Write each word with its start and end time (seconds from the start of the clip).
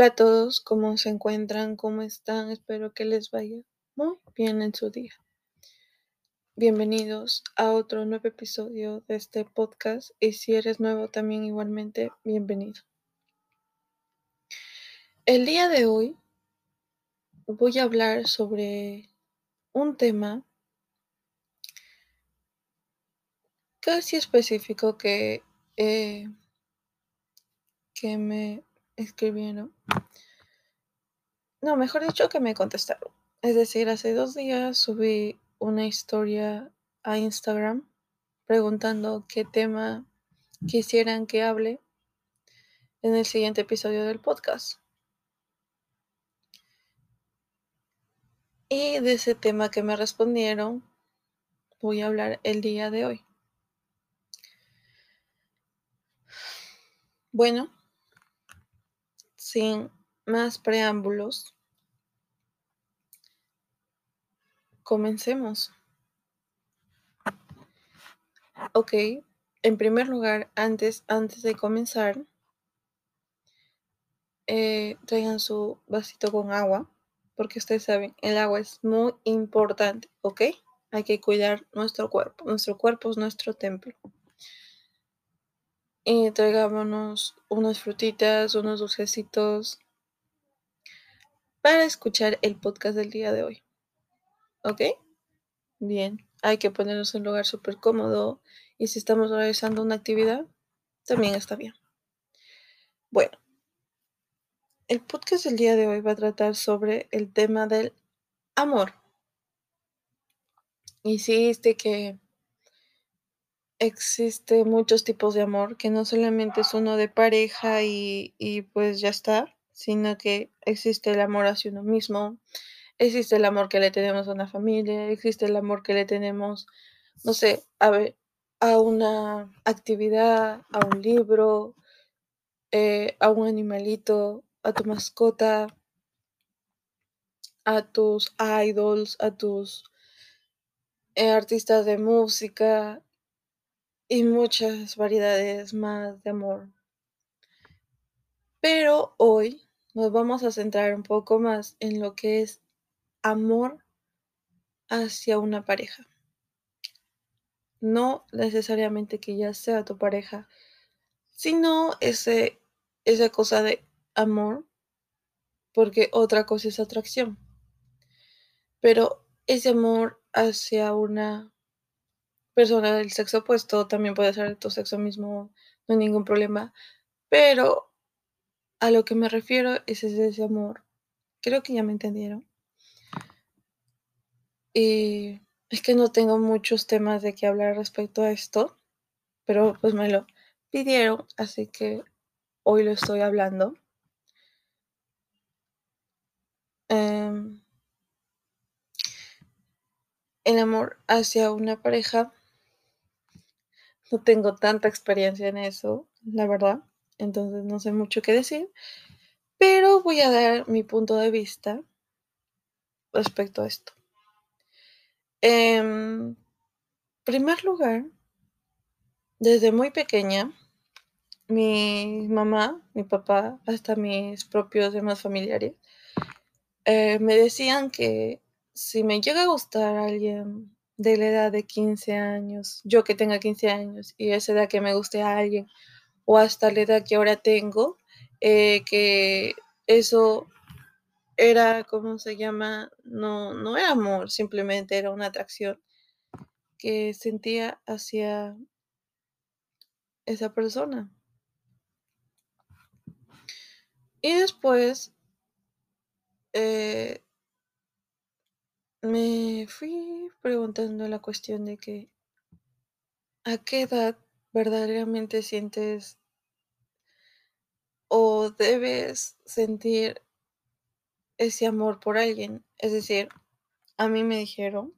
Hola 0.00 0.06
a 0.06 0.14
todos, 0.14 0.62
¿cómo 0.62 0.96
se 0.96 1.10
encuentran? 1.10 1.76
¿Cómo 1.76 2.00
están? 2.00 2.50
Espero 2.50 2.94
que 2.94 3.04
les 3.04 3.30
vaya 3.30 3.58
muy 3.96 4.16
bien 4.34 4.62
en 4.62 4.74
su 4.74 4.88
día. 4.88 5.12
Bienvenidos 6.56 7.44
a 7.54 7.72
otro 7.72 8.06
nuevo 8.06 8.26
episodio 8.26 9.04
de 9.08 9.16
este 9.16 9.44
podcast 9.44 10.12
y 10.18 10.32
si 10.32 10.54
eres 10.54 10.80
nuevo 10.80 11.10
también 11.10 11.44
igualmente, 11.44 12.10
bienvenido. 12.24 12.80
El 15.26 15.44
día 15.44 15.68
de 15.68 15.84
hoy 15.84 16.16
voy 17.46 17.78
a 17.78 17.82
hablar 17.82 18.26
sobre 18.26 19.10
un 19.74 19.98
tema 19.98 20.46
casi 23.80 24.16
específico 24.16 24.96
que, 24.96 25.42
eh, 25.76 26.26
que 27.92 28.16
me 28.16 28.64
escribieron. 28.96 29.72
No, 31.62 31.76
mejor 31.76 32.06
dicho 32.06 32.28
que 32.28 32.40
me 32.40 32.54
contestaron. 32.54 33.12
Es 33.42 33.54
decir, 33.54 33.88
hace 33.90 34.14
dos 34.14 34.34
días 34.34 34.78
subí 34.78 35.38
una 35.58 35.86
historia 35.86 36.72
a 37.02 37.18
Instagram 37.18 37.86
preguntando 38.46 39.26
qué 39.28 39.44
tema 39.44 40.06
quisieran 40.66 41.26
que 41.26 41.42
hable 41.42 41.80
en 43.02 43.14
el 43.14 43.26
siguiente 43.26 43.60
episodio 43.60 44.04
del 44.04 44.20
podcast. 44.20 44.80
Y 48.68 49.00
de 49.00 49.12
ese 49.12 49.34
tema 49.34 49.70
que 49.70 49.82
me 49.82 49.96
respondieron, 49.96 50.82
voy 51.82 52.00
a 52.00 52.06
hablar 52.06 52.40
el 52.42 52.60
día 52.60 52.90
de 52.90 53.04
hoy. 53.04 53.24
Bueno, 57.32 57.70
sin 59.36 59.90
más 60.26 60.58
preámbulos, 60.58 61.54
comencemos. 64.82 65.72
Ok, 68.72 68.92
en 69.62 69.76
primer 69.76 70.08
lugar, 70.08 70.50
antes, 70.54 71.04
antes 71.08 71.42
de 71.42 71.54
comenzar, 71.54 72.18
eh, 74.46 74.96
traigan 75.06 75.38
su 75.38 75.78
vasito 75.86 76.32
con 76.32 76.52
agua, 76.52 76.90
porque 77.36 77.58
ustedes 77.58 77.84
saben, 77.84 78.14
el 78.20 78.36
agua 78.36 78.60
es 78.60 78.82
muy 78.82 79.14
importante, 79.24 80.08
¿ok? 80.22 80.42
Hay 80.90 81.04
que 81.04 81.20
cuidar 81.20 81.66
nuestro 81.72 82.10
cuerpo. 82.10 82.44
Nuestro 82.44 82.76
cuerpo 82.76 83.10
es 83.10 83.16
nuestro 83.16 83.54
templo. 83.54 83.94
Y 86.04 86.30
traigámonos 86.32 87.36
unas 87.48 87.78
frutitas, 87.78 88.54
unos 88.56 88.80
dulcecitos 88.80 89.78
para 91.60 91.84
escuchar 91.84 92.38
el 92.42 92.56
podcast 92.56 92.96
del 92.96 93.10
día 93.10 93.32
de 93.32 93.42
hoy. 93.42 93.62
¿Ok? 94.62 94.82
Bien, 95.78 96.26
hay 96.42 96.58
que 96.58 96.70
ponernos 96.70 97.14
en 97.14 97.22
un 97.22 97.28
lugar 97.28 97.46
súper 97.46 97.76
cómodo 97.76 98.40
y 98.78 98.88
si 98.88 98.98
estamos 98.98 99.30
realizando 99.30 99.82
una 99.82 99.96
actividad, 99.96 100.46
también 101.04 101.34
está 101.34 101.56
bien. 101.56 101.74
Bueno, 103.10 103.38
el 104.88 105.00
podcast 105.00 105.44
del 105.44 105.56
día 105.56 105.76
de 105.76 105.86
hoy 105.86 106.00
va 106.00 106.12
a 106.12 106.16
tratar 106.16 106.54
sobre 106.54 107.08
el 107.10 107.32
tema 107.32 107.66
del 107.66 107.92
amor. 108.54 108.94
Este 111.02 111.76
que 111.76 112.18
existe 113.78 114.64
muchos 114.64 115.04
tipos 115.04 115.34
de 115.34 115.40
amor, 115.40 115.76
que 115.78 115.88
no 115.88 116.04
solamente 116.04 116.60
es 116.60 116.74
uno 116.74 116.96
de 116.96 117.08
pareja 117.08 117.82
y, 117.82 118.34
y 118.36 118.62
pues 118.62 119.00
ya 119.00 119.08
está, 119.08 119.56
sino 119.80 120.18
que 120.18 120.52
existe 120.60 121.10
el 121.10 121.22
amor 121.22 121.46
hacia 121.46 121.70
uno 121.70 121.82
mismo, 121.82 122.36
existe 122.98 123.36
el 123.36 123.46
amor 123.46 123.70
que 123.70 123.80
le 123.80 123.90
tenemos 123.90 124.28
a 124.28 124.32
una 124.32 124.46
familia, 124.46 125.08
existe 125.08 125.46
el 125.46 125.56
amor 125.56 125.82
que 125.82 125.94
le 125.94 126.04
tenemos, 126.04 126.66
no 127.24 127.32
sé, 127.32 127.64
a 127.78 127.90
a 128.60 128.78
una 128.78 129.50
actividad, 129.64 130.66
a 130.70 130.86
un 130.86 131.00
libro, 131.00 131.74
eh, 132.72 133.16
a 133.18 133.30
un 133.30 133.48
animalito, 133.48 134.44
a 134.62 134.74
tu 134.74 134.84
mascota, 134.84 135.74
a 137.64 137.80
tus 137.90 138.34
idols, 138.38 139.16
a 139.18 139.30
tus 139.30 139.84
eh, 141.14 141.30
artistas 141.30 141.86
de 141.86 141.96
música 141.96 143.02
y 144.08 144.24
muchas 144.24 144.96
variedades 144.96 145.72
más 145.72 146.22
de 146.22 146.30
amor. 146.30 146.68
Pero 148.60 149.14
hoy 149.16 149.69
nos 149.94 150.12
vamos 150.12 150.42
a 150.42 150.52
centrar 150.52 150.94
un 150.94 151.02
poco 151.02 151.38
más 151.38 151.76
en 151.80 152.00
lo 152.00 152.14
que 152.14 152.42
es 152.42 152.62
amor 153.22 153.84
hacia 154.88 155.38
una 155.38 155.64
pareja. 155.64 156.06
No 157.80 158.26
necesariamente 158.32 159.20
que 159.20 159.36
ya 159.36 159.54
sea 159.54 159.84
tu 159.84 159.96
pareja, 159.96 160.48
sino 161.30 161.92
ese, 162.00 162.60
esa 163.04 163.30
cosa 163.30 163.62
de 163.62 163.84
amor, 164.14 164.66
porque 165.72 166.10
otra 166.12 166.44
cosa 166.46 166.68
es 166.68 166.78
atracción. 166.78 167.38
Pero 168.80 169.24
ese 169.46 169.70
amor 169.70 170.22
hacia 170.32 170.92
una 170.94 171.52
persona 172.54 172.94
del 172.94 173.10
sexo 173.10 173.38
opuesto 173.38 173.88
también 173.88 174.14
puede 174.14 174.34
ser 174.34 174.48
de 174.48 174.56
tu 174.56 174.70
sexo 174.70 174.98
mismo, 174.98 175.50
no 175.88 175.94
hay 175.94 175.96
ningún 175.96 176.24
problema. 176.24 176.74
Pero 177.28 177.89
a 178.80 178.90
lo 178.90 179.04
que 179.04 179.14
me 179.14 179.28
refiero 179.28 179.76
es 179.86 180.02
ese 180.02 180.42
amor. 180.42 180.82
Creo 181.42 181.62
que 181.62 181.74
ya 181.74 181.82
me 181.82 181.92
entendieron. 181.92 182.46
Y 184.72 185.40
es 185.68 185.82
que 185.82 185.94
no 185.94 186.10
tengo 186.10 186.38
muchos 186.38 186.86
temas 186.86 187.22
de 187.22 187.34
qué 187.34 187.46
hablar 187.46 187.76
respecto 187.76 188.22
a 188.22 188.30
esto, 188.30 188.76
pero 189.44 189.76
pues 189.80 189.94
me 189.94 190.08
lo 190.08 190.26
pidieron, 190.70 191.26
así 191.36 191.66
que 191.66 192.02
hoy 192.62 192.84
lo 192.84 192.92
estoy 192.92 193.20
hablando. 193.20 193.74
Em, 196.88 197.60
el 200.44 200.58
amor 200.58 200.98
hacia 201.06 201.52
una 201.52 201.82
pareja, 201.82 202.32
no 204.10 204.22
tengo 204.22 204.56
tanta 204.56 204.88
experiencia 204.88 205.48
en 205.48 205.56
eso, 205.58 206.08
la 206.24 206.46
verdad, 206.46 206.80
entonces 207.20 207.64
no 207.64 207.78
sé 207.78 207.92
mucho 207.92 208.22
qué 208.22 208.32
decir, 208.32 208.70
pero 209.58 210.02
voy 210.02 210.20
a 210.20 210.30
dar 210.30 210.68
mi 210.68 210.82
punto 210.82 211.16
de 211.16 211.30
vista 211.30 211.82
respecto 213.12 213.62
a 213.62 213.66
esto. 213.66 213.92
En 215.42 216.36
primer 217.24 217.64
lugar, 217.64 218.04
desde 219.38 219.72
muy 219.72 219.90
pequeña, 219.90 220.52
mi 221.48 222.26
mamá, 222.28 222.80
mi 222.94 223.04
papá, 223.04 223.58
hasta 223.66 223.96
mis 223.96 224.44
propios 224.44 224.92
demás 224.92 225.20
familiares, 225.20 225.74
eh, 226.84 227.18
me 227.18 227.36
decían 227.36 227.90
que 227.90 228.40
si 228.74 229.04
me 229.04 229.20
llega 229.20 229.42
a 229.42 229.46
gustar 229.46 229.96
alguien 229.96 230.74
de 230.96 231.16
la 231.16 231.26
edad 231.28 231.52
de 231.52 231.64
15 231.64 232.14
años, 232.14 232.80
yo 232.84 233.04
que 233.04 233.14
tenga 233.14 233.38
15 233.38 233.70
años 233.70 234.14
y 234.18 234.30
esa 234.30 234.52
edad 234.52 234.68
que 234.68 234.80
me 234.80 234.94
guste 234.94 235.22
a 235.22 235.38
alguien, 235.38 235.66
o 236.32 236.38
hasta 236.38 236.70
la 236.70 236.82
edad 236.82 237.04
que 237.04 237.16
ahora 237.16 237.34
tengo, 237.34 237.98
eh, 238.40 238.84
que 238.88 239.54
eso 239.88 240.46
era, 241.36 241.82
¿cómo 241.82 242.20
se 242.20 242.36
llama? 242.36 242.88
No, 243.02 243.52
no 243.52 243.76
era 243.76 243.90
amor, 243.90 244.30
simplemente 244.30 244.96
era 244.96 245.10
una 245.10 245.26
atracción 245.26 245.82
que 246.78 247.14
sentía 247.14 247.80
hacia 247.84 248.56
esa 250.24 250.54
persona. 250.54 251.10
Y 254.22 254.32
después 254.34 255.12
eh, 256.52 257.24
me 259.02 259.66
fui 259.68 260.30
preguntando 260.42 261.08
la 261.08 261.18
cuestión 261.18 261.64
de 261.64 261.76
que 261.76 262.08
a 263.42 263.58
qué 263.58 263.82
edad 263.82 264.16
verdaderamente 264.52 265.42
sientes 265.42 266.19
o 268.10 268.50
debes 268.50 269.36
sentir 269.44 270.20
ese 271.38 271.66
amor 271.66 272.00
por 272.00 272.18
alguien. 272.18 272.64
Es 272.78 272.92
decir, 272.92 273.28
a 273.96 274.08
mí 274.08 274.24
me 274.24 274.36
dijeron 274.36 274.92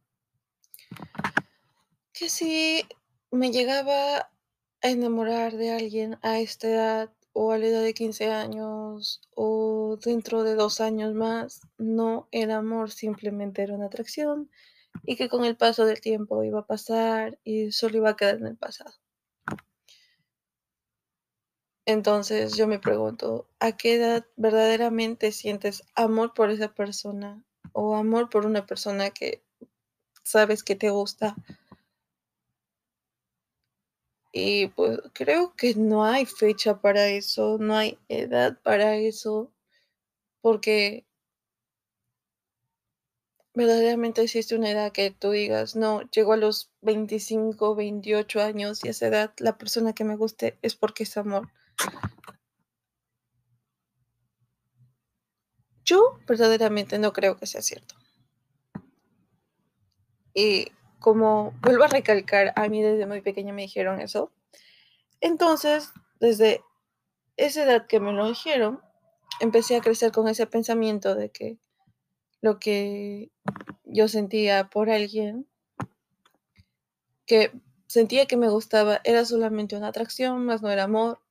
que 2.15 2.31
si 2.31 2.85
me 3.31 3.53
llegaba 3.53 4.31
a 4.81 4.89
enamorar 4.89 5.57
de 5.57 5.73
alguien 5.73 6.19
a 6.23 6.41
esta 6.41 6.69
edad 6.69 7.13
o 7.35 7.53
a 7.53 7.59
la 7.59 7.67
edad 7.67 7.83
de 7.83 7.93
15 7.93 8.31
años 8.31 9.21
o 9.35 9.99
dentro 10.03 10.43
de 10.43 10.55
dos 10.55 10.81
años 10.81 11.15
más, 11.15 11.61
no 11.77 12.29
era 12.33 12.57
amor, 12.57 12.91
simplemente 12.91 13.63
era 13.63 13.75
una 13.75 13.87
atracción 13.87 14.51
y 15.05 15.17
que 15.17 15.29
con 15.29 15.45
el 15.45 15.57
paso 15.57 15.85
del 15.85 16.01
tiempo 16.01 16.45
iba 16.45 16.61
a 16.61 16.67
pasar 16.67 17.39
y 17.45 17.73
solo 17.73 17.99
iba 17.99 18.11
a 18.11 18.17
quedar 18.17 18.37
en 18.37 18.47
el 18.47 18.57
pasado. 18.57 19.02
Entonces 21.85 22.57
yo 22.57 22.69
me 22.69 22.79
pregunto, 22.79 23.49
¿a 23.59 23.77
qué 23.77 23.95
edad 23.95 24.25
verdaderamente 24.37 25.33
sientes 25.33 25.83
amor 25.95 26.33
por 26.33 26.51
esa 26.51 26.73
persona 26.75 27.45
o 27.73 27.97
amor 27.97 28.31
por 28.31 28.47
una 28.47 28.67
persona 28.67 29.11
que 29.11 29.43
sabes 30.23 30.63
que 30.63 30.77
te 30.77 30.91
gusta? 30.91 31.35
Y 34.33 34.69
pues 34.69 34.99
creo 35.13 35.55
que 35.57 35.75
no 35.75 36.05
hay 36.05 36.25
fecha 36.25 36.81
para 36.81 37.09
eso, 37.09 37.59
no 37.59 37.77
hay 37.77 37.99
edad 38.09 38.59
para 38.63 38.97
eso, 38.97 39.53
porque 40.41 41.05
verdaderamente 43.55 44.23
existe 44.23 44.55
una 44.55 44.71
edad 44.71 44.93
que 44.93 45.11
tú 45.11 45.31
digas, 45.31 45.77
no, 45.77 46.03
llego 46.11 46.33
a 46.33 46.37
los 46.37 46.71
25, 46.81 47.75
28 47.75 48.41
años 48.41 48.85
y 48.85 48.89
a 48.89 48.91
esa 48.93 49.07
edad 49.09 49.33
la 49.39 49.59
persona 49.59 49.93
que 49.93 50.05
me 50.05 50.17
guste 50.17 50.59
es 50.63 50.75
porque 50.75 51.03
es 51.05 51.17
amor. 51.17 51.49
Yo 55.85 56.19
verdaderamente 56.27 56.99
no 56.99 57.13
creo 57.13 57.37
que 57.37 57.47
sea 57.47 57.63
cierto. 57.63 57.97
Y 60.35 60.73
como 61.01 61.53
vuelvo 61.61 61.85
a 61.85 61.89
recalcar, 61.89 62.53
a 62.57 62.69
mí 62.69 62.83
desde 62.83 63.07
muy 63.07 63.21
pequeña 63.21 63.53
me 63.53 63.63
dijeron 63.63 64.01
eso. 64.01 64.33
Entonces, 65.21 65.91
desde 66.21 66.63
esa 67.37 67.65
edad 67.65 67.87
que 67.87 68.01
me 68.01 68.13
lo 68.13 68.29
dijeron, 68.29 68.81
empecé 69.41 69.77
a 69.77 69.81
crecer 69.81 70.13
con 70.13 70.29
ese 70.29 70.47
pensamiento 70.47 71.15
de 71.15 71.31
que 71.31 71.59
lo 72.41 72.59
que 72.59 73.31
yo 73.85 74.09
sentía 74.09 74.69
por 74.69 74.91
alguien, 74.91 75.49
que 77.27 77.53
sentía 77.87 78.27
que 78.27 78.37
me 78.37 78.49
gustaba, 78.49 79.01
era 79.05 79.25
solamente 79.25 79.77
una 79.77 79.89
atracción, 79.89 80.45
más 80.45 80.63
no 80.63 80.71
era 80.71 80.85
amor. 80.85 81.22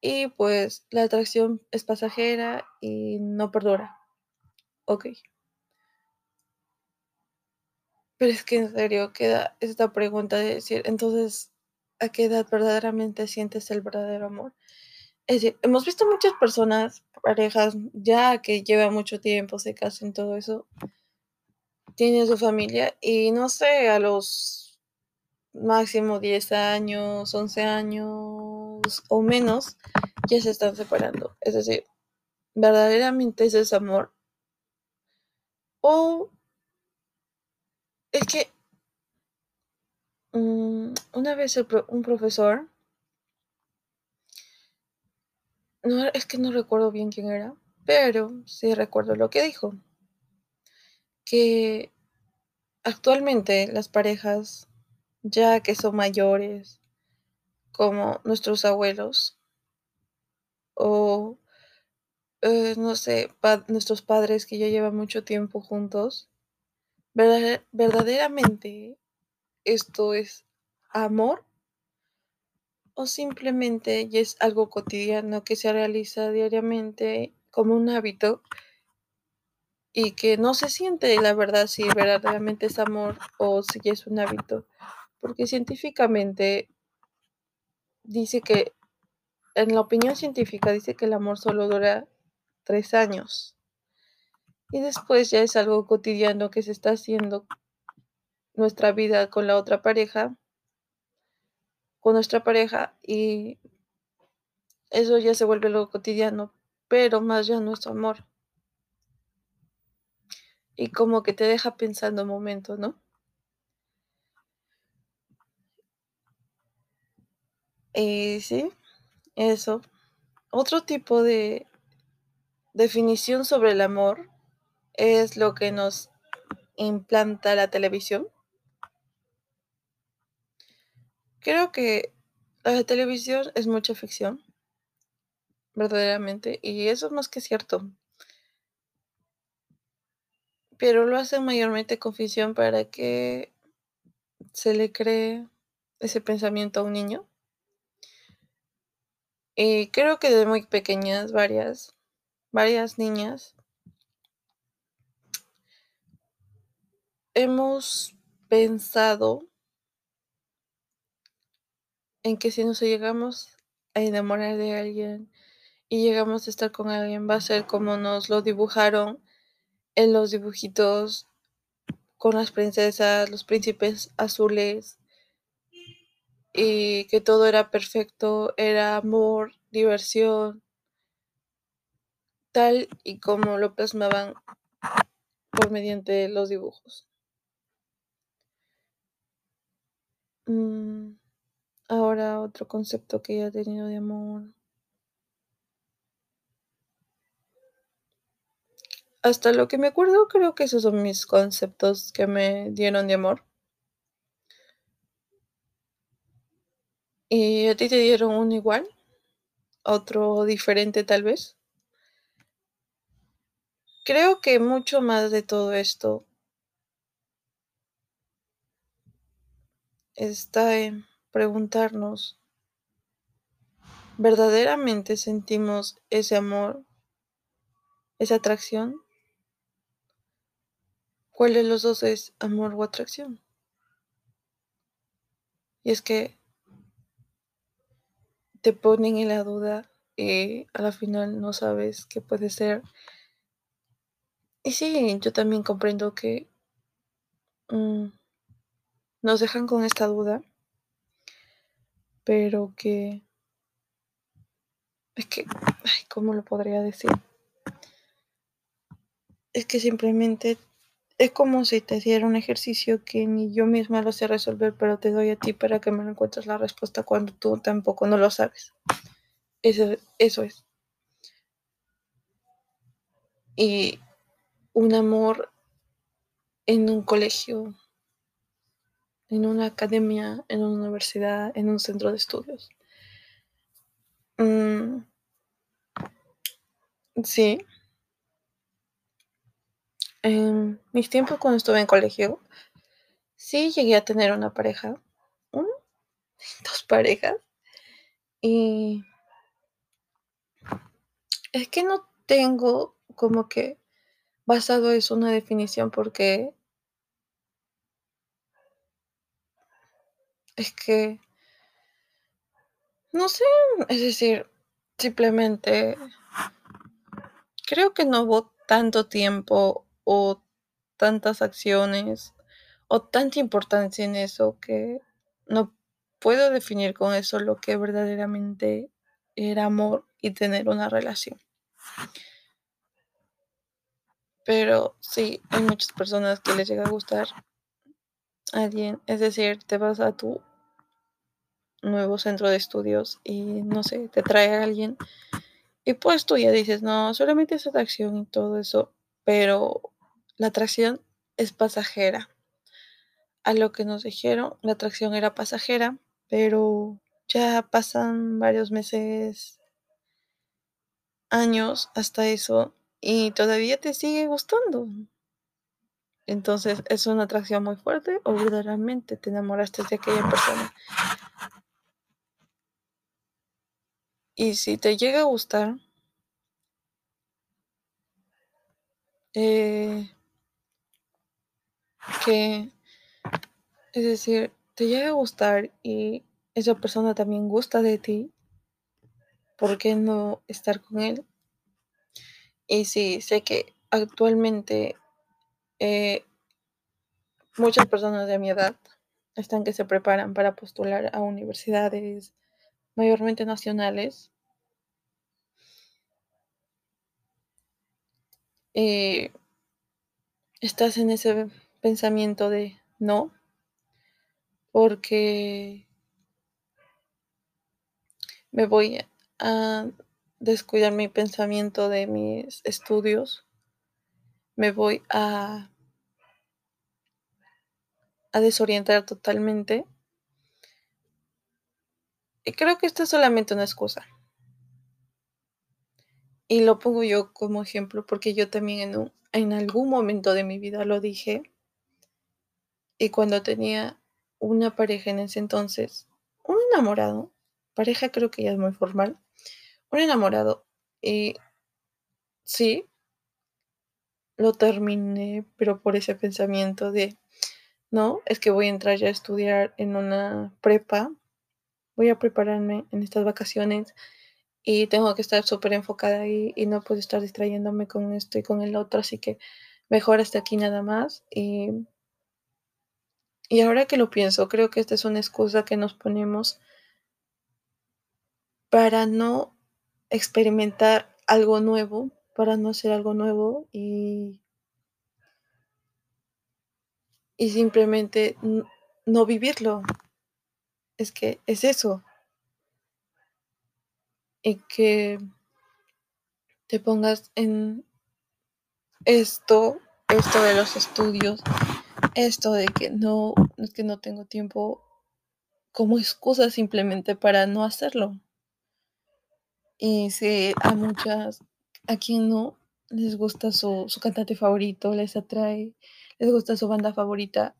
Y 0.00 0.28
pues 0.28 0.86
la 0.90 1.04
atracción 1.04 1.60
es 1.70 1.84
pasajera 1.84 2.66
y 2.80 3.18
no 3.20 3.50
perdura. 3.50 3.98
Ok. 4.84 5.06
Pero 8.18 8.32
es 8.32 8.44
que 8.44 8.56
en 8.56 8.72
serio 8.74 9.12
queda 9.12 9.56
esta 9.60 9.92
pregunta 9.92 10.36
de 10.36 10.54
decir, 10.56 10.82
entonces, 10.86 11.52
¿a 12.00 12.08
qué 12.08 12.24
edad 12.24 12.46
verdaderamente 12.50 13.26
sientes 13.28 13.70
el 13.70 13.80
verdadero 13.80 14.26
amor? 14.26 14.54
Es 15.26 15.42
decir, 15.42 15.58
hemos 15.62 15.84
visto 15.86 16.06
muchas 16.06 16.32
personas, 16.40 17.04
parejas, 17.22 17.76
ya 17.92 18.42
que 18.42 18.62
llevan 18.64 18.94
mucho 18.94 19.20
tiempo, 19.20 19.58
se 19.58 19.74
casan, 19.74 20.12
todo 20.12 20.36
eso, 20.36 20.66
tienen 21.96 22.26
su 22.26 22.38
familia 22.38 22.96
y 23.00 23.32
no 23.32 23.48
sé, 23.48 23.88
a 23.88 23.98
los 23.98 24.78
máximo 25.52 26.20
10 26.20 26.52
años, 26.52 27.34
11 27.34 27.62
años 27.62 28.37
o 29.08 29.22
menos, 29.22 29.76
ya 30.28 30.40
se 30.40 30.50
están 30.50 30.76
separando. 30.76 31.36
Es 31.40 31.54
decir, 31.54 31.84
verdaderamente 32.54 33.44
ese 33.46 33.60
es 33.60 33.72
amor. 33.72 34.12
O 35.80 36.30
es 38.12 38.26
que 38.26 38.50
mm, 40.32 40.94
una 41.12 41.34
vez 41.34 41.56
un 41.88 42.02
profesor, 42.02 42.68
no, 45.82 46.06
es 46.12 46.26
que 46.26 46.38
no 46.38 46.50
recuerdo 46.52 46.90
bien 46.90 47.10
quién 47.10 47.30
era, 47.30 47.54
pero 47.84 48.42
sí 48.46 48.74
recuerdo 48.74 49.14
lo 49.14 49.30
que 49.30 49.42
dijo, 49.42 49.74
que 51.24 51.92
actualmente 52.84 53.70
las 53.72 53.88
parejas, 53.88 54.68
ya 55.22 55.60
que 55.60 55.74
son 55.74 55.96
mayores, 55.96 56.80
como 57.72 58.20
nuestros 58.24 58.64
abuelos, 58.64 59.38
o 60.74 61.38
eh, 62.42 62.74
no 62.76 62.94
sé, 62.96 63.32
nuestros 63.68 64.02
padres 64.02 64.46
que 64.46 64.58
ya 64.58 64.68
llevan 64.68 64.96
mucho 64.96 65.24
tiempo 65.24 65.60
juntos, 65.60 66.30
verdaderamente 67.14 68.96
esto 69.64 70.14
es 70.14 70.44
amor 70.90 71.44
o 72.94 73.06
simplemente 73.06 74.08
ya 74.08 74.20
es 74.20 74.36
algo 74.40 74.70
cotidiano 74.70 75.44
que 75.44 75.56
se 75.56 75.72
realiza 75.72 76.30
diariamente 76.30 77.34
como 77.50 77.74
un 77.74 77.88
hábito 77.88 78.42
y 79.92 80.12
que 80.12 80.36
no 80.36 80.54
se 80.54 80.68
siente 80.68 81.20
la 81.20 81.34
verdad 81.34 81.66
si 81.66 81.84
verdaderamente 81.84 82.66
es 82.66 82.78
amor 82.78 83.18
o 83.38 83.62
si 83.62 83.80
es 83.84 84.06
un 84.06 84.18
hábito. 84.20 84.66
Porque 85.20 85.46
científicamente 85.46 86.68
dice 88.08 88.40
que, 88.40 88.72
en 89.54 89.74
la 89.74 89.80
opinión 89.80 90.16
científica 90.16 90.72
dice 90.72 90.94
que 90.94 91.04
el 91.04 91.12
amor 91.12 91.38
solo 91.38 91.68
dura 91.68 92.06
tres 92.64 92.94
años. 92.94 93.54
Y 94.72 94.80
después 94.80 95.30
ya 95.30 95.42
es 95.42 95.56
algo 95.56 95.86
cotidiano 95.86 96.50
que 96.50 96.62
se 96.62 96.72
está 96.72 96.90
haciendo 96.90 97.46
nuestra 98.54 98.92
vida 98.92 99.30
con 99.30 99.46
la 99.46 99.56
otra 99.56 99.82
pareja, 99.82 100.36
con 102.00 102.14
nuestra 102.14 102.44
pareja 102.44 102.94
y 103.02 103.58
eso 104.90 105.18
ya 105.18 105.34
se 105.34 105.44
vuelve 105.44 105.68
lo 105.68 105.90
cotidiano, 105.90 106.54
pero 106.88 107.20
más 107.20 107.46
ya 107.46 107.60
nuestro 107.60 107.92
amor. 107.92 108.24
Y 110.76 110.92
como 110.92 111.22
que 111.22 111.32
te 111.34 111.44
deja 111.44 111.76
pensando 111.76 112.22
un 112.22 112.28
momento, 112.28 112.76
¿no? 112.76 112.98
Y 117.98 118.40
sí, 118.42 118.70
eso. 119.34 119.82
Otro 120.50 120.84
tipo 120.84 121.24
de 121.24 121.66
definición 122.72 123.44
sobre 123.44 123.72
el 123.72 123.80
amor 123.80 124.30
es 124.94 125.36
lo 125.36 125.52
que 125.56 125.72
nos 125.72 126.08
implanta 126.76 127.56
la 127.56 127.70
televisión. 127.70 128.28
Creo 131.40 131.72
que 131.72 132.12
la 132.62 132.84
televisión 132.84 133.50
es 133.56 133.66
mucha 133.66 133.96
ficción, 133.96 134.44
verdaderamente, 135.74 136.60
y 136.62 136.86
eso 136.86 137.06
es 137.06 137.12
más 137.12 137.28
que 137.28 137.40
cierto. 137.40 137.90
Pero 140.76 141.04
lo 141.04 141.18
hacen 141.18 141.44
mayormente 141.44 141.98
con 141.98 142.14
ficción 142.14 142.54
para 142.54 142.84
que 142.84 143.52
se 144.52 144.72
le 144.74 144.92
cree 144.92 145.48
ese 145.98 146.20
pensamiento 146.20 146.78
a 146.78 146.84
un 146.84 146.92
niño. 146.92 147.28
Y 149.60 149.88
creo 149.88 150.20
que 150.20 150.30
de 150.30 150.46
muy 150.46 150.64
pequeñas, 150.64 151.32
varias, 151.32 151.92
varias 152.52 152.96
niñas 152.96 153.56
hemos 157.34 158.14
pensado 158.48 159.48
en 162.22 162.36
que 162.36 162.52
si 162.52 162.62
nos 162.62 162.78
llegamos 162.78 163.48
a 163.94 164.00
enamorar 164.00 164.56
de 164.58 164.78
alguien 164.78 165.28
y 165.88 166.04
llegamos 166.04 166.46
a 166.46 166.50
estar 166.50 166.70
con 166.70 166.88
alguien, 166.88 167.28
va 167.28 167.34
a 167.34 167.40
ser 167.40 167.66
como 167.66 167.96
nos 167.96 168.28
lo 168.28 168.42
dibujaron 168.42 169.20
en 169.96 170.12
los 170.12 170.30
dibujitos 170.30 171.26
con 172.16 172.36
las 172.36 172.52
princesas, 172.52 173.28
los 173.28 173.42
príncipes 173.42 174.12
azules, 174.18 174.97
y 176.60 177.06
que 177.06 177.20
todo 177.20 177.46
era 177.46 177.70
perfecto, 177.70 178.52
era 178.56 178.96
amor, 178.96 179.52
diversión, 179.70 180.60
tal 182.52 182.88
y 183.04 183.20
como 183.20 183.58
lo 183.58 183.74
plasmaban 183.76 184.34
por 185.50 185.70
mediante 185.70 186.28
los 186.28 186.48
dibujos. 186.48 187.06
Mm, 190.46 191.12
ahora 191.88 192.40
otro 192.40 192.68
concepto 192.68 193.22
que 193.22 193.44
he 193.44 193.50
tenido 193.52 193.86
de 193.88 193.96
amor. 193.98 194.52
Hasta 199.22 199.52
lo 199.52 199.68
que 199.68 199.78
me 199.78 199.86
acuerdo, 199.86 200.26
creo 200.26 200.56
que 200.56 200.64
esos 200.64 200.82
son 200.82 201.02
mis 201.02 201.24
conceptos 201.24 202.10
que 202.12 202.26
me 202.26 202.70
dieron 202.72 203.06
de 203.06 203.14
amor. 203.14 203.44
¿Y 207.30 207.68
a 207.68 207.76
ti 207.76 207.90
te 207.90 207.98
dieron 207.98 208.34
uno 208.34 208.54
igual? 208.54 208.88
¿Otro 209.82 210.44
diferente 210.44 211.04
tal 211.04 211.24
vez? 211.24 211.56
Creo 214.06 214.40
que 214.40 214.58
mucho 214.58 215.02
más 215.02 215.30
de 215.30 215.42
todo 215.42 215.74
esto 215.74 216.24
está 220.14 220.78
en 220.78 221.04
preguntarnos, 221.30 222.40
¿verdaderamente 224.16 225.18
sentimos 225.18 225.98
ese 226.08 226.36
amor, 226.36 226.82
esa 228.18 228.36
atracción? 228.36 229.02
¿Cuál 231.30 231.52
de 231.52 231.64
los 231.64 231.82
dos 231.82 232.02
es 232.02 232.32
amor 232.38 232.72
o 232.74 232.82
atracción? 232.82 233.42
Y 235.84 235.90
es 235.90 236.00
que 236.00 236.37
te 238.60 238.72
ponen 238.72 239.18
en 239.18 239.28
la 239.28 239.44
duda 239.44 239.90
y 240.16 240.66
a 240.74 240.82
la 240.82 240.92
final 240.92 241.40
no 241.40 241.52
sabes 241.52 242.06
qué 242.06 242.20
puede 242.20 242.50
ser. 242.50 242.82
Y 244.62 244.72
sí, 244.72 245.18
yo 245.20 245.32
también 245.32 245.62
comprendo 245.62 246.14
que 246.14 246.48
mm, 247.68 248.06
nos 249.22 249.40
dejan 249.40 249.66
con 249.66 249.84
esta 249.84 250.06
duda, 250.06 250.42
pero 252.24 252.74
que 252.76 253.22
es 255.14 255.26
que, 255.26 255.46
¿cómo 256.08 256.34
lo 256.34 256.44
podría 256.44 256.80
decir? 256.80 257.10
Es 259.52 259.66
que 259.66 259.80
simplemente 259.80 260.58
es 261.18 261.32
como 261.32 261.64
si 261.64 261.80
te 261.80 262.00
diera 262.00 262.26
un 262.26 262.36
ejercicio 262.36 263.04
que 263.04 263.26
ni 263.26 263.52
yo 263.52 263.66
misma 263.66 264.02
lo 264.02 264.12
sé 264.12 264.26
resolver, 264.26 264.74
pero 264.74 264.98
te 264.98 265.10
doy 265.10 265.30
a 265.30 265.36
ti 265.36 265.52
para 265.52 265.80
que 265.80 265.90
me 265.92 266.08
encuentres 266.08 266.46
la 266.46 266.58
respuesta 266.58 267.02
cuando 267.02 267.32
tú 267.34 267.58
tampoco 267.58 268.06
no 268.06 268.16
lo 268.16 268.30
sabes. 268.30 268.72
Eso, 269.62 269.96
eso 270.18 270.42
es. 270.42 270.64
Y 273.56 274.00
un 274.74 274.94
amor 274.94 275.50
en 276.66 276.88
un 276.88 277.02
colegio, 277.02 277.74
en 279.30 279.46
una 279.46 279.64
academia, 279.64 280.44
en 280.48 280.62
una 280.62 280.82
universidad, 280.82 281.56
en 281.56 281.70
un 281.70 281.78
centro 281.78 282.10
de 282.10 282.18
estudios. 282.18 282.68
Mm, 284.38 285.02
sí. 287.24 287.58
En 290.22 290.80
mis 290.92 291.10
tiempos 291.10 291.38
cuando 291.38 291.56
estuve 291.56 291.80
en 291.80 291.86
colegio, 291.86 292.40
sí 293.36 293.70
llegué 293.70 293.96
a 293.96 294.04
tener 294.04 294.32
una 294.32 294.52
pareja, 294.52 295.00
una, 295.52 295.68
dos 296.64 296.84
parejas, 296.88 297.36
y 298.40 299.04
es 301.52 301.68
que 301.68 301.82
no 301.82 302.08
tengo 302.26 302.96
como 303.14 303.48
que 303.48 303.78
basado 304.46 304.92
eso 304.92 305.14
una 305.14 305.30
definición 305.30 305.90
porque 305.90 306.54
es 310.56 310.72
que 310.72 311.20
no 313.12 313.28
sé, 313.28 313.44
es 313.88 314.00
decir, 314.00 314.50
simplemente 314.98 315.96
creo 317.66 317.94
que 317.94 318.04
no 318.04 318.22
hubo 318.22 318.52
tanto 318.66 319.08
tiempo 319.08 319.87
o 320.10 320.42
tantas 320.96 321.42
acciones 321.42 322.32
o 322.86 323.02
tanta 323.02 323.40
importancia 323.40 324.06
en 324.06 324.16
eso 324.16 324.56
que 324.58 325.02
no 325.46 325.76
puedo 326.18 326.48
definir 326.48 326.94
con 326.94 327.14
eso 327.14 327.38
lo 327.40 327.56
que 327.56 327.76
verdaderamente 327.76 328.90
era 329.36 329.66
amor 329.66 330.06
y 330.22 330.30
tener 330.30 330.66
una 330.70 330.88
relación. 330.88 331.38
Pero 334.46 334.96
sí, 335.00 335.42
hay 335.50 335.60
muchas 335.60 335.92
personas 335.92 336.40
que 336.40 336.54
les 336.54 336.66
llega 336.66 336.84
a 336.84 336.90
gustar 336.90 337.28
a 338.54 338.62
alguien, 338.62 339.02
es 339.04 339.20
decir, 339.20 339.62
te 339.62 339.76
vas 339.76 340.00
a 340.00 340.12
tu 340.12 340.40
nuevo 341.82 342.16
centro 342.16 342.48
de 342.48 342.56
estudios 342.56 343.20
y 343.24 343.42
no 343.42 343.82
sé, 343.82 344.08
te 344.08 344.22
trae 344.22 344.56
a 344.56 344.62
alguien 344.62 344.96
y 345.84 345.92
pues 345.92 346.24
tú 346.24 346.38
ya 346.38 346.50
dices, 346.50 346.80
no, 346.80 347.12
solamente 347.12 347.56
es 347.56 347.66
atracción 347.66 348.16
y 348.16 348.24
todo 348.24 348.58
eso, 348.58 348.94
pero 349.24 349.92
la 350.38 350.48
atracción 350.48 351.02
es 351.36 351.52
pasajera. 351.52 352.30
A 353.44 353.54
lo 353.54 353.72
que 353.72 353.84
nos 353.84 354.02
dijeron, 354.02 354.56
la 354.62 354.72
atracción 354.72 355.14
era 355.14 355.34
pasajera, 355.34 355.98
pero 356.28 356.98
ya 357.28 357.62
pasan 357.70 358.38
varios 358.38 358.70
meses, 358.70 359.60
años 361.30 361.90
hasta 361.94 362.26
eso 362.26 362.74
y 363.00 363.30
todavía 363.32 363.78
te 363.78 363.94
sigue 363.94 364.26
gustando. 364.26 364.88
Entonces, 366.26 366.82
¿es 366.88 367.06
una 367.06 367.24
atracción 367.24 367.64
muy 367.64 367.76
fuerte 367.76 368.20
o 368.24 368.34
verdaderamente 368.34 369.16
te 369.16 369.30
enamoraste 369.30 369.82
de 369.82 369.96
aquella 369.96 370.28
persona? 370.28 370.74
Y 374.34 374.54
si 374.54 374.78
te 374.78 374.96
llega 374.96 375.20
a 375.20 375.24
gustar, 375.24 375.76
eh, 379.34 380.10
que, 382.24 382.70
es 383.92 384.04
decir, 384.04 384.52
te 384.74 384.86
llega 384.86 385.08
a 385.08 385.12
gustar 385.12 385.70
y 385.82 386.24
esa 386.54 386.74
persona 386.74 387.14
también 387.14 387.48
gusta 387.48 387.82
de 387.82 387.98
ti, 387.98 388.32
¿por 389.56 389.78
qué 389.78 389.94
no 389.94 390.42
estar 390.48 390.80
con 390.80 391.00
él? 391.00 391.24
Y 392.66 392.84
sí, 392.84 393.20
sé 393.20 393.42
que 393.42 393.74
actualmente 393.90 394.96
eh, 395.78 396.24
muchas 397.56 397.86
personas 397.86 398.26
de 398.28 398.38
mi 398.38 398.50
edad 398.50 398.76
están 399.34 399.64
que 399.64 399.72
se 399.72 399.84
preparan 399.84 400.34
para 400.34 400.54
postular 400.54 401.10
a 401.12 401.20
universidades 401.20 402.34
mayormente 402.94 403.44
nacionales. 403.44 404.30
Eh, 408.74 409.32
estás 410.60 410.98
en 410.98 411.10
ese 411.10 411.48
pensamiento 411.88 412.50
de 412.50 412.78
no, 412.98 413.32
porque 414.72 415.88
me 418.50 418.66
voy 418.66 418.98
a 419.38 419.86
descuidar 420.38 420.92
mi 420.92 421.08
pensamiento 421.08 421.88
de 421.88 422.06
mis 422.06 422.60
estudios, 422.64 423.46
me 424.54 424.70
voy 424.70 425.02
a, 425.08 425.70
a 428.32 428.40
desorientar 428.40 429.06
totalmente. 429.06 429.86
Y 432.44 432.52
creo 432.52 432.76
que 432.76 432.86
esto 432.86 433.02
es 433.02 433.08
solamente 433.08 433.54
una 433.54 433.64
excusa. 433.64 434.06
Y 436.48 436.60
lo 436.60 436.78
pongo 436.78 437.02
yo 437.02 437.32
como 437.32 437.62
ejemplo 437.62 438.04
porque 438.04 438.34
yo 438.34 438.50
también 438.50 438.90
en, 438.90 438.98
un, 438.98 439.12
en 439.32 439.54
algún 439.54 439.88
momento 439.88 440.34
de 440.34 440.44
mi 440.44 440.58
vida 440.58 440.84
lo 440.84 441.00
dije. 441.00 441.50
Y 442.98 443.10
cuando 443.10 443.42
tenía 443.42 443.96
una 444.40 444.74
pareja 444.74 445.10
en 445.10 445.20
ese 445.20 445.38
entonces, 445.38 446.08
un 446.42 446.56
enamorado, 446.72 447.32
pareja 447.74 448.10
creo 448.10 448.30
que 448.30 448.42
ya 448.42 448.52
es 448.52 448.58
muy 448.58 448.72
formal, 448.72 449.18
un 449.90 450.00
enamorado, 450.00 450.66
y 451.00 451.36
sí, 452.44 452.86
lo 454.36 454.52
terminé, 454.52 455.44
pero 455.56 455.80
por 455.80 455.96
ese 455.96 456.14
pensamiento 456.14 456.90
de, 456.92 457.16
no, 457.90 458.20
es 458.26 458.40
que 458.40 458.50
voy 458.50 458.66
a 458.66 458.70
entrar 458.70 458.98
ya 458.98 459.08
a 459.08 459.10
estudiar 459.10 459.74
en 459.76 459.96
una 459.96 460.52
prepa, 460.60 461.12
voy 461.96 462.08
a 462.08 462.18
prepararme 462.18 462.84
en 462.92 463.02
estas 463.02 463.24
vacaciones 463.24 463.94
y 464.62 464.86
tengo 464.88 465.14
que 465.14 465.22
estar 465.22 465.44
súper 465.44 465.72
enfocada 465.72 466.20
ahí 466.20 466.52
y 466.56 466.66
no 466.66 466.80
puedo 466.82 467.00
estar 467.00 467.20
distrayéndome 467.20 467.86
con 467.88 468.12
esto 468.12 468.38
y 468.38 468.42
con 468.42 468.62
el 468.62 468.76
otro, 468.76 469.00
así 469.00 469.18
que 469.18 469.38
mejor 469.88 470.20
hasta 470.20 470.40
aquí 470.40 470.56
nada 470.56 470.82
más. 470.82 471.24
Y, 471.30 471.70
y 473.48 473.60
ahora 473.60 473.86
que 473.86 473.96
lo 473.96 474.10
pienso, 474.10 474.48
creo 474.48 474.70
que 474.70 474.80
esta 474.80 474.94
es 474.94 475.04
una 475.04 475.18
excusa 475.18 475.64
que 475.64 475.76
nos 475.76 475.94
ponemos 475.94 476.60
para 478.68 479.06
no 479.06 479.56
experimentar 480.10 481.16
algo 481.26 481.60
nuevo, 481.60 482.10
para 482.36 482.56
no 482.56 482.70
hacer 482.70 482.92
algo 482.92 483.14
nuevo 483.14 483.66
y, 483.72 484.42
y 487.38 487.50
simplemente 487.50 488.36
no 489.06 489.26
vivirlo. 489.26 489.82
Es 490.98 491.12
que 491.12 491.40
es 491.46 491.64
eso. 491.64 492.04
Y 494.42 494.56
que 494.68 495.18
te 496.66 496.80
pongas 496.80 497.30
en 497.34 497.84
esto, 499.04 499.80
esto 500.08 500.42
de 500.42 500.54
los 500.54 500.76
estudios, 500.76 501.40
esto 502.26 502.52
de 502.52 502.66
que 502.66 502.90
no, 502.90 503.32
que 503.74 503.84
no 503.84 504.00
tengo 504.00 504.24
tiempo 504.24 504.82
como 505.70 505.98
excusa 505.98 506.50
simplemente 506.50 507.14
para 507.14 507.46
no 507.46 507.62
hacerlo. 507.62 508.18
Y 509.78 510.10
si 510.10 510.52
a 510.60 510.74
muchas, 510.74 511.44
a 511.86 511.96
quien 511.96 512.28
no 512.28 512.58
les 512.88 513.16
gusta 513.16 513.52
su, 513.52 513.84
su 513.86 514.00
cantante 514.00 514.34
favorito, 514.34 514.92
les 514.94 515.16
atrae, 515.16 515.74
les 516.18 516.32
gusta 516.32 516.56
su 516.56 516.66
banda 516.66 516.92
favorita, 516.92 517.54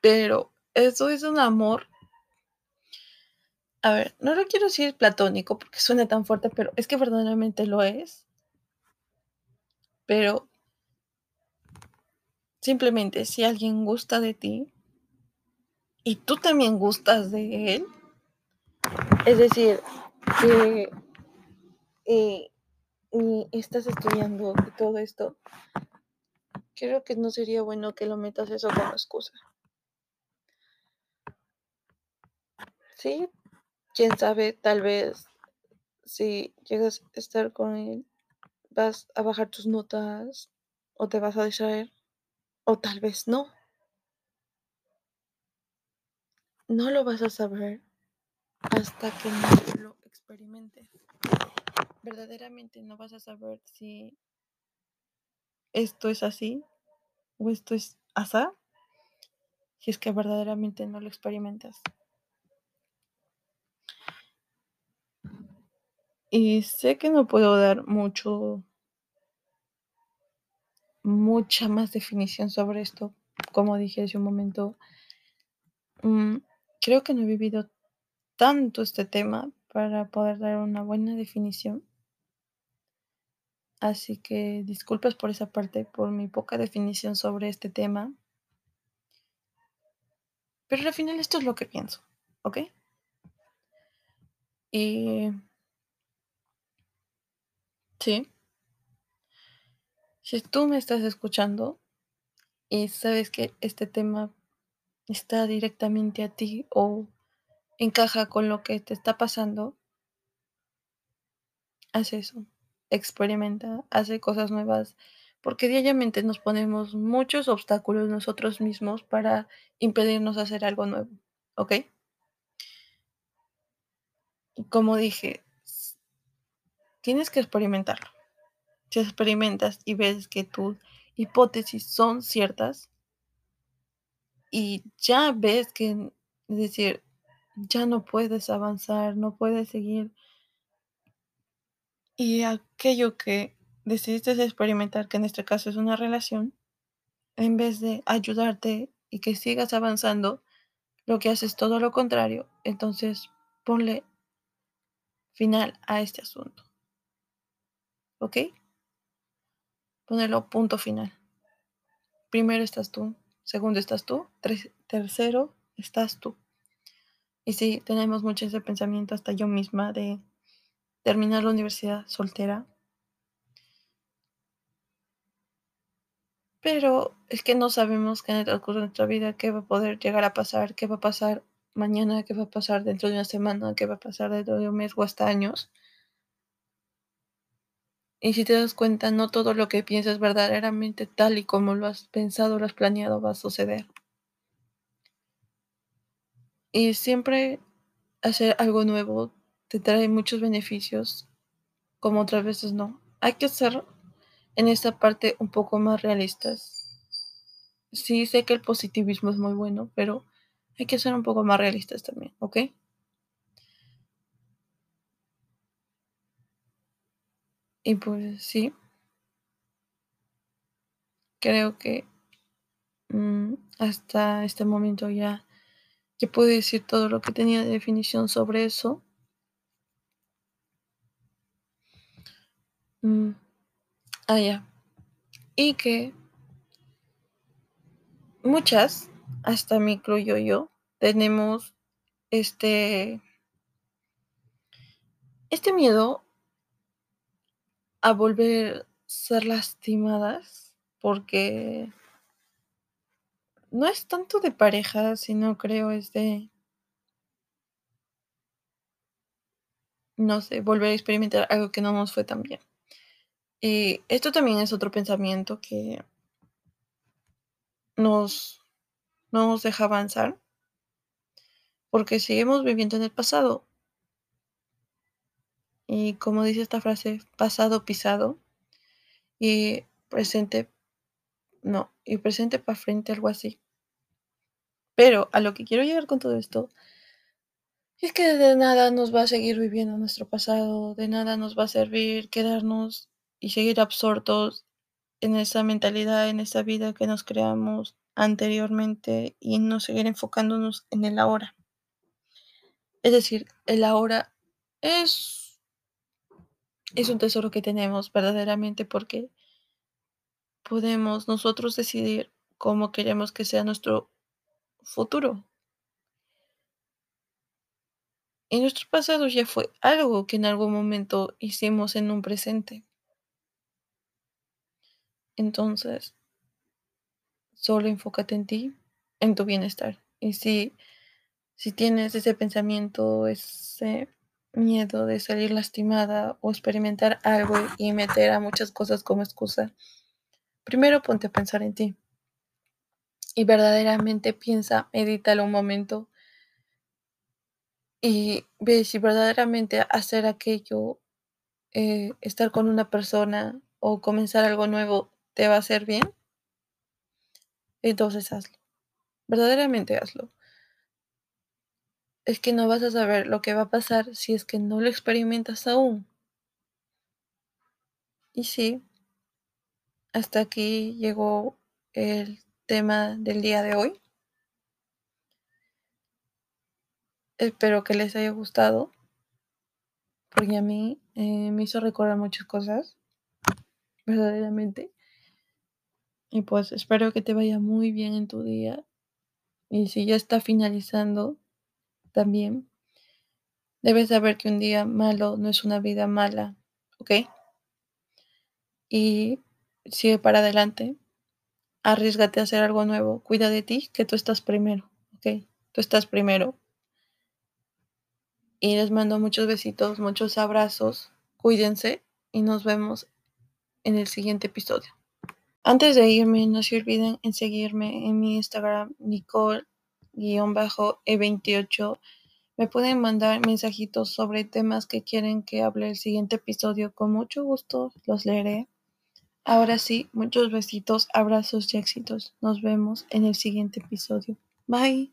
pero 0.00 0.52
eso 0.74 1.08
es 1.08 1.24
un 1.24 1.40
amor. 1.40 1.88
A 3.82 3.94
ver, 3.94 4.14
no 4.20 4.36
lo 4.36 4.44
quiero 4.44 4.66
decir 4.66 4.94
platónico 4.94 5.58
porque 5.58 5.80
suena 5.80 6.06
tan 6.06 6.24
fuerte, 6.24 6.50
pero 6.50 6.72
es 6.76 6.86
que 6.86 6.96
verdaderamente 6.96 7.66
lo 7.66 7.82
es. 7.82 8.26
Pero 10.06 10.48
simplemente 12.64 13.26
si 13.26 13.44
alguien 13.44 13.84
gusta 13.84 14.20
de 14.20 14.32
ti 14.32 14.72
y 16.02 16.16
tú 16.16 16.36
también 16.36 16.78
gustas 16.78 17.30
de 17.30 17.74
él, 17.74 17.86
Es 19.26 19.38
decir, 19.38 19.80
que 20.40 20.90
y 22.06 22.50
estás 23.52 23.86
estudiando 23.86 24.54
y 24.66 24.70
todo 24.72 24.98
esto, 24.98 25.36
creo 26.74 27.04
que 27.04 27.16
no 27.16 27.30
sería 27.30 27.62
bueno 27.62 27.94
que 27.94 28.06
lo 28.06 28.16
metas 28.16 28.50
eso 28.50 28.68
como 28.68 28.90
excusa. 28.90 29.32
Sí, 32.96 33.28
quién 33.94 34.16
sabe, 34.18 34.52
tal 34.52 34.80
vez 34.80 35.26
si 36.04 36.54
llegas 36.64 37.02
a 37.14 37.20
estar 37.20 37.52
con 37.52 37.76
él, 37.76 38.06
vas 38.70 39.08
a 39.14 39.22
bajar 39.22 39.48
tus 39.48 39.66
notas 39.66 40.50
o 40.94 41.08
te 41.08 41.20
vas 41.20 41.36
a 41.36 41.44
distraer, 41.44 41.93
o 42.64 42.78
tal 42.78 43.00
vez 43.00 43.28
no. 43.28 43.52
No 46.68 46.90
lo 46.90 47.04
vas 47.04 47.22
a 47.22 47.30
saber 47.30 47.82
hasta 48.60 49.10
que 49.18 49.28
no 49.30 49.82
lo 49.82 49.96
experimentes. 50.04 50.88
Verdaderamente 52.02 52.82
no 52.82 52.96
vas 52.96 53.12
a 53.12 53.20
saber 53.20 53.60
si 53.64 54.16
esto 55.72 56.08
es 56.08 56.22
así 56.22 56.64
o 57.38 57.50
esto 57.50 57.74
es 57.74 57.98
asá 58.14 58.54
si 59.84 59.90
es 59.90 59.98
que 59.98 60.12
verdaderamente 60.12 60.86
no 60.86 60.98
lo 60.98 61.08
experimentas. 61.08 61.82
Y 66.30 66.62
sé 66.62 66.96
que 66.96 67.10
no 67.10 67.26
puedo 67.26 67.58
dar 67.58 67.86
mucho, 67.86 68.62
mucha 71.04 71.68
más 71.68 71.92
definición 71.92 72.50
sobre 72.50 72.80
esto, 72.80 73.14
como 73.52 73.76
dije 73.76 74.02
hace 74.02 74.18
un 74.18 74.24
momento. 74.24 74.76
Mm, 76.02 76.38
creo 76.80 77.04
que 77.04 77.14
no 77.14 77.22
he 77.22 77.26
vivido 77.26 77.70
tanto 78.36 78.82
este 78.82 79.04
tema 79.04 79.50
para 79.72 80.08
poder 80.08 80.38
dar 80.38 80.56
una 80.58 80.82
buena 80.82 81.14
definición. 81.14 81.84
Así 83.80 84.16
que 84.16 84.62
disculpas 84.64 85.14
por 85.14 85.30
esa 85.30 85.50
parte, 85.50 85.84
por 85.84 86.10
mi 86.10 86.26
poca 86.26 86.56
definición 86.56 87.16
sobre 87.16 87.48
este 87.48 87.68
tema. 87.68 88.12
Pero 90.68 90.88
al 90.88 90.94
final 90.94 91.20
esto 91.20 91.38
es 91.38 91.44
lo 91.44 91.54
que 91.54 91.66
pienso, 91.66 92.02
¿ok? 92.42 92.58
Y 94.70 95.30
sí, 98.00 98.28
si 100.24 100.40
tú 100.40 100.66
me 100.66 100.78
estás 100.78 101.02
escuchando 101.02 101.78
y 102.70 102.88
sabes 102.88 103.30
que 103.30 103.52
este 103.60 103.86
tema 103.86 104.32
está 105.06 105.46
directamente 105.46 106.22
a 106.22 106.30
ti 106.30 106.66
o 106.70 107.06
encaja 107.76 108.26
con 108.30 108.48
lo 108.48 108.62
que 108.62 108.80
te 108.80 108.94
está 108.94 109.18
pasando, 109.18 109.76
haz 111.92 112.14
eso, 112.14 112.46
experimenta, 112.88 113.84
hace 113.90 114.18
cosas 114.18 114.50
nuevas, 114.50 114.96
porque 115.42 115.68
diariamente 115.68 116.22
nos 116.22 116.38
ponemos 116.38 116.94
muchos 116.94 117.48
obstáculos 117.48 118.08
nosotros 118.08 118.62
mismos 118.62 119.02
para 119.02 119.46
impedirnos 119.78 120.38
hacer 120.38 120.64
algo 120.64 120.86
nuevo, 120.86 121.10
¿ok? 121.54 121.72
Como 124.70 124.96
dije, 124.96 125.44
tienes 127.02 127.28
que 127.28 127.40
experimentarlo. 127.40 128.13
Si 128.94 129.00
experimentas 129.00 129.80
y 129.84 129.94
ves 129.94 130.28
que 130.28 130.44
tus 130.44 130.76
hipótesis 131.16 131.84
son 131.84 132.22
ciertas 132.22 132.90
y 134.52 134.84
ya 134.98 135.32
ves 135.32 135.72
que, 135.72 136.12
es 136.46 136.56
decir, 136.56 137.02
ya 137.56 137.86
no 137.86 138.04
puedes 138.04 138.50
avanzar, 138.50 139.16
no 139.16 139.34
puedes 139.34 139.68
seguir. 139.68 140.12
Y 142.14 142.42
aquello 142.42 143.16
que 143.16 143.56
decidiste 143.84 144.40
experimentar, 144.40 145.08
que 145.08 145.16
en 145.16 145.24
este 145.24 145.44
caso 145.44 145.70
es 145.70 145.74
una 145.76 145.96
relación, 145.96 146.54
en 147.34 147.56
vez 147.56 147.80
de 147.80 148.04
ayudarte 148.06 148.92
y 149.10 149.18
que 149.18 149.34
sigas 149.34 149.72
avanzando, 149.72 150.40
lo 151.04 151.18
que 151.18 151.30
haces 151.30 151.50
es 151.50 151.56
todo 151.56 151.80
lo 151.80 151.90
contrario. 151.90 152.48
Entonces, 152.62 153.28
ponle 153.64 154.04
final 155.32 155.80
a 155.84 156.00
este 156.00 156.22
asunto. 156.22 156.62
¿Ok? 158.18 158.36
Ponerlo 160.06 160.50
punto 160.50 160.76
final. 160.76 161.12
Primero 162.30 162.62
estás 162.62 162.90
tú, 162.90 163.14
segundo 163.42 163.78
estás 163.78 164.04
tú, 164.04 164.26
tercero 164.86 165.54
estás 165.76 166.18
tú. 166.18 166.36
Y 167.44 167.54
sí, 167.54 167.82
tenemos 167.84 168.22
mucho 168.22 168.46
ese 168.46 168.60
pensamiento, 168.60 169.14
hasta 169.14 169.32
yo 169.32 169.46
misma, 169.46 169.92
de 169.92 170.18
terminar 171.02 171.44
la 171.44 171.50
universidad 171.50 172.06
soltera. 172.06 172.66
Pero 176.60 177.14
es 177.28 177.42
que 177.42 177.54
no 177.54 177.70
sabemos 177.70 178.22
qué 178.22 178.32
en 178.32 178.38
el 178.38 178.44
transcurso 178.46 178.80
de 178.80 178.86
nuestra 178.86 179.06
vida, 179.06 179.34
qué 179.34 179.50
va 179.50 179.60
a 179.60 179.66
poder 179.66 179.98
llegar 179.98 180.24
a 180.24 180.34
pasar, 180.34 180.74
qué 180.74 180.86
va 180.86 180.96
a 180.96 181.00
pasar 181.00 181.42
mañana, 181.74 182.22
qué 182.22 182.34
va 182.34 182.44
a 182.44 182.50
pasar 182.50 182.84
dentro 182.84 183.08
de 183.08 183.14
una 183.14 183.24
semana, 183.24 183.74
qué 183.74 183.86
va 183.86 183.94
a 183.94 184.00
pasar 184.00 184.30
dentro 184.30 184.58
de 184.58 184.68
un 184.68 184.76
mes 184.76 184.92
o 184.96 185.02
hasta 185.02 185.26
años. 185.26 185.70
Y 188.20 188.32
si 188.32 188.44
te 188.44 188.54
das 188.54 188.74
cuenta, 188.74 189.10
no 189.12 189.28
todo 189.28 189.54
lo 189.54 189.68
que 189.68 189.84
piensas 189.84 190.18
verdaderamente 190.18 191.06
tal 191.06 191.38
y 191.38 191.44
como 191.44 191.76
lo 191.76 191.86
has 191.86 192.08
pensado, 192.08 192.58
lo 192.58 192.66
has 192.66 192.72
planeado, 192.72 193.20
va 193.20 193.30
a 193.30 193.34
suceder. 193.36 193.86
Y 196.72 196.94
siempre 196.94 197.60
hacer 198.22 198.56
algo 198.58 198.84
nuevo 198.84 199.32
te 199.68 199.80
trae 199.80 200.08
muchos 200.08 200.40
beneficios, 200.40 201.28
como 202.00 202.20
otras 202.22 202.44
veces 202.44 202.72
no. 202.72 203.00
Hay 203.20 203.34
que 203.34 203.48
ser 203.48 203.84
en 204.56 204.68
esta 204.68 204.98
parte 204.98 205.36
un 205.40 205.48
poco 205.50 205.78
más 205.78 206.02
realistas. 206.02 206.98
Sí, 207.92 208.26
sé 208.26 208.44
que 208.44 208.54
el 208.54 208.60
positivismo 208.62 209.30
es 209.30 209.38
muy 209.38 209.54
bueno, 209.54 209.90
pero 209.94 210.24
hay 210.78 210.86
que 210.86 210.98
ser 210.98 211.14
un 211.14 211.22
poco 211.22 211.44
más 211.44 211.58
realistas 211.58 212.02
también, 212.02 212.34
¿ok? 212.40 212.58
Y 217.84 217.96
pues 217.96 218.42
sí, 218.42 218.72
creo 221.38 221.76
que 221.76 222.06
mm, 223.10 223.54
hasta 223.78 224.44
este 224.44 224.64
momento 224.64 225.10
ya, 225.10 225.44
ya 226.18 226.28
puedo 226.28 226.48
decir 226.48 226.86
todo 226.86 227.10
lo 227.10 227.20
que 227.20 227.32
tenía 227.32 227.62
de 227.62 227.68
definición 227.68 228.28
sobre 228.28 228.64
eso. 228.64 229.02
Mm, 233.02 233.32
ah, 234.28 234.40
ya. 234.40 234.66
Y 235.56 235.74
que 235.74 236.14
muchas, 238.42 239.10
hasta 239.42 239.78
me 239.78 239.92
incluyo 239.92 240.38
yo, 240.38 240.70
tenemos 240.98 241.74
este, 242.30 243.20
este 245.50 245.74
miedo 245.74 246.23
a 248.04 248.12
volver 248.12 248.82
a 248.82 248.86
ser 249.06 249.46
lastimadas 249.46 250.74
porque 251.00 251.90
no 253.70 253.86
es 253.86 254.06
tanto 254.06 254.40
de 254.40 254.52
pareja, 254.52 255.16
sino 255.16 255.56
creo 255.56 255.90
es 255.90 256.12
de, 256.12 256.50
no 260.18 260.42
sé, 260.42 260.60
volver 260.60 260.90
a 260.90 260.92
experimentar 260.92 261.48
algo 261.50 261.72
que 261.72 261.80
no 261.80 261.92
nos 261.92 262.12
fue 262.12 262.24
tan 262.24 262.42
bien. 262.42 262.60
Y 263.62 264.02
esto 264.08 264.32
también 264.32 264.58
es 264.58 264.74
otro 264.74 264.90
pensamiento 264.90 265.62
que 265.62 266.04
nos, 267.96 268.66
no 269.32 269.48
nos 269.48 269.62
deja 269.62 269.84
avanzar 269.84 270.38
porque 271.88 272.20
seguimos 272.20 272.64
viviendo 272.64 272.96
en 272.96 273.02
el 273.04 273.10
pasado. 273.10 273.64
Y 275.86 276.14
como 276.14 276.44
dice 276.44 276.62
esta 276.62 276.80
frase, 276.80 277.20
pasado 277.36 277.84
pisado 277.84 278.38
y 279.38 279.84
presente, 280.08 280.70
no, 281.62 281.92
y 282.04 282.18
presente 282.18 282.58
para 282.58 282.78
frente, 282.78 283.12
algo 283.12 283.28
así. 283.28 283.58
Pero 284.94 285.28
a 285.32 285.40
lo 285.40 285.54
que 285.54 285.64
quiero 285.64 285.82
llegar 285.82 286.06
con 286.06 286.18
todo 286.18 286.36
esto 286.36 286.70
es 288.00 288.12
que 288.12 288.34
de 288.34 288.56
nada 288.56 288.90
nos 288.90 289.14
va 289.14 289.22
a 289.22 289.26
seguir 289.26 289.58
viviendo 289.58 289.96
nuestro 289.96 290.28
pasado, 290.28 290.94
de 290.94 291.08
nada 291.08 291.36
nos 291.36 291.58
va 291.58 291.64
a 291.64 291.68
servir 291.68 292.28
quedarnos 292.28 293.08
y 293.40 293.50
seguir 293.50 293.80
absortos 293.80 294.64
en 295.20 295.36
esa 295.36 295.62
mentalidad, 295.62 296.28
en 296.28 296.40
esa 296.40 296.62
vida 296.62 296.92
que 296.92 297.06
nos 297.06 297.24
creamos 297.24 297.96
anteriormente 298.14 299.36
y 299.40 299.58
no 299.58 299.80
seguir 299.80 300.06
enfocándonos 300.06 300.86
en 300.90 301.04
el 301.04 301.18
ahora. 301.18 301.54
Es 303.02 303.12
decir, 303.12 303.46
el 303.66 303.84
ahora 303.84 304.32
es, 304.80 305.43
es 306.94 307.08
un 307.08 307.18
tesoro 307.18 307.50
que 307.50 307.62
tenemos 307.62 308.12
verdaderamente 308.12 308.84
porque 308.84 309.30
podemos 310.62 311.28
nosotros 311.28 311.76
decidir 311.76 312.32
cómo 312.58 312.92
queremos 312.92 313.32
que 313.32 313.44
sea 313.44 313.64
nuestro 313.64 314.10
futuro. 314.82 315.44
Y 318.48 318.60
nuestro 318.60 318.86
pasado 318.90 319.26
ya 319.26 319.46
fue 319.46 319.70
algo 319.80 320.26
que 320.26 320.36
en 320.36 320.44
algún 320.44 320.72
momento 320.72 321.34
hicimos 321.38 321.96
en 321.96 322.10
un 322.10 322.22
presente. 322.22 322.84
Entonces, 325.36 326.14
solo 327.54 327.88
enfócate 327.88 328.34
en 328.34 328.46
ti, 328.46 328.76
en 329.18 329.34
tu 329.34 329.44
bienestar. 329.44 330.00
Y 330.20 330.34
si, 330.34 330.76
si 331.56 331.72
tienes 331.72 332.14
ese 332.14 332.34
pensamiento, 332.34 333.26
ese 333.26 334.08
miedo 334.54 335.06
de 335.06 335.20
salir 335.20 335.50
lastimada 335.50 336.38
o 336.40 336.50
experimentar 336.50 337.18
algo 337.22 337.56
y 337.78 337.92
meter 337.92 338.30
a 338.30 338.40
muchas 338.40 338.70
cosas 338.70 339.02
como 339.02 339.22
excusa, 339.22 339.72
primero 340.64 341.02
ponte 341.02 341.26
a 341.28 341.32
pensar 341.32 341.62
en 341.62 341.74
ti. 341.74 341.96
Y 343.34 343.44
verdaderamente 343.44 344.32
piensa, 344.32 344.88
medítalo 344.92 345.44
un 345.44 345.50
momento 345.50 346.08
y 348.00 348.44
ve 348.60 348.84
si 348.84 348.98
verdaderamente 348.98 349.86
hacer 349.88 350.26
aquello, 350.26 351.00
eh, 351.72 352.12
estar 352.20 352.50
con 352.50 352.68
una 352.68 352.90
persona 352.90 353.58
o 353.80 354.02
comenzar 354.02 354.44
algo 354.44 354.66
nuevo 354.66 355.10
te 355.32 355.48
va 355.48 355.56
a 355.56 355.60
hacer 355.60 355.86
bien. 355.86 356.02
Entonces 357.80 358.30
hazlo. 358.30 358.58
Verdaderamente 359.26 359.96
hazlo. 359.96 360.33
Es 362.24 362.40
que 362.40 362.52
no 362.52 362.68
vas 362.68 362.82
a 362.82 362.90
saber 362.90 363.26
lo 363.26 363.42
que 363.42 363.54
va 363.54 363.62
a 363.62 363.70
pasar 363.70 364.14
si 364.16 364.34
es 364.34 364.44
que 364.44 364.58
no 364.58 364.80
lo 364.80 364.88
experimentas 364.88 365.66
aún. 365.66 366.06
Y 368.32 368.44
sí, 368.44 368.82
hasta 370.12 370.40
aquí 370.40 370.94
llegó 370.94 371.58
el 371.92 372.38
tema 372.66 373.16
del 373.16 373.42
día 373.42 373.62
de 373.62 373.74
hoy. 373.74 374.00
Espero 377.36 377.84
que 377.84 377.94
les 377.94 378.16
haya 378.16 378.30
gustado, 378.30 378.92
porque 380.30 380.56
a 380.56 380.62
mí 380.62 381.00
eh, 381.14 381.50
me 381.50 381.64
hizo 381.64 381.80
recordar 381.80 382.16
muchas 382.16 382.46
cosas, 382.46 382.96
verdaderamente. 384.06 384.92
Y 386.30 386.42
pues 386.42 386.72
espero 386.72 387.12
que 387.12 387.22
te 387.22 387.34
vaya 387.34 387.58
muy 387.58 387.92
bien 387.92 388.14
en 388.14 388.28
tu 388.28 388.42
día. 388.42 388.84
Y 389.68 389.88
si 389.88 390.06
ya 390.06 390.16
está 390.16 390.40
finalizando, 390.40 391.38
también 392.14 392.70
debes 393.82 394.08
saber 394.08 394.38
que 394.38 394.48
un 394.48 394.58
día 394.58 394.86
malo 394.86 395.36
no 395.36 395.50
es 395.50 395.64
una 395.64 395.80
vida 395.80 396.06
mala, 396.06 396.54
¿ok? 396.98 397.28
Y 398.88 399.40
sigue 399.84 400.18
para 400.18 400.38
adelante. 400.38 400.96
Arriesgate 401.82 402.40
a 402.40 402.44
hacer 402.44 402.62
algo 402.62 402.86
nuevo. 402.86 403.20
Cuida 403.22 403.50
de 403.50 403.60
ti, 403.60 403.90
que 403.92 404.06
tú 404.06 404.16
estás 404.16 404.40
primero, 404.40 404.90
¿ok? 405.16 405.44
Tú 405.72 405.82
estás 405.82 406.06
primero. 406.06 406.56
Y 408.58 408.76
les 408.76 408.90
mando 408.90 409.20
muchos 409.20 409.46
besitos, 409.46 409.98
muchos 409.98 410.38
abrazos. 410.38 411.12
Cuídense 411.36 412.02
y 412.32 412.40
nos 412.40 412.64
vemos 412.64 413.08
en 413.82 413.98
el 413.98 414.06
siguiente 414.06 414.46
episodio. 414.46 414.94
Antes 415.62 415.96
de 415.96 416.08
irme, 416.08 416.46
no 416.46 416.62
se 416.62 416.76
olviden 416.76 417.18
en 417.22 417.32
seguirme 417.34 418.06
en 418.06 418.20
mi 418.20 418.36
Instagram, 418.36 418.94
Nicole-E28. 420.16 421.98
Me 422.56 422.68
pueden 422.68 423.00
mandar 423.00 423.44
mensajitos 423.44 424.10
sobre 424.12 424.44
temas 424.44 424.86
que 424.86 425.02
quieren 425.02 425.42
que 425.42 425.62
hable 425.62 425.90
el 425.90 425.96
siguiente 425.96 426.36
episodio. 426.36 426.94
Con 426.94 427.12
mucho 427.12 427.44
gusto 427.44 427.92
los 428.06 428.24
leeré. 428.24 428.68
Ahora 429.44 429.78
sí, 429.78 430.08
muchos 430.12 430.50
besitos, 430.50 431.08
abrazos 431.12 431.72
y 431.74 431.76
éxitos. 431.76 432.34
Nos 432.40 432.62
vemos 432.62 433.06
en 433.10 433.26
el 433.26 433.34
siguiente 433.34 433.80
episodio. 433.80 434.36
Bye. 434.66 435.12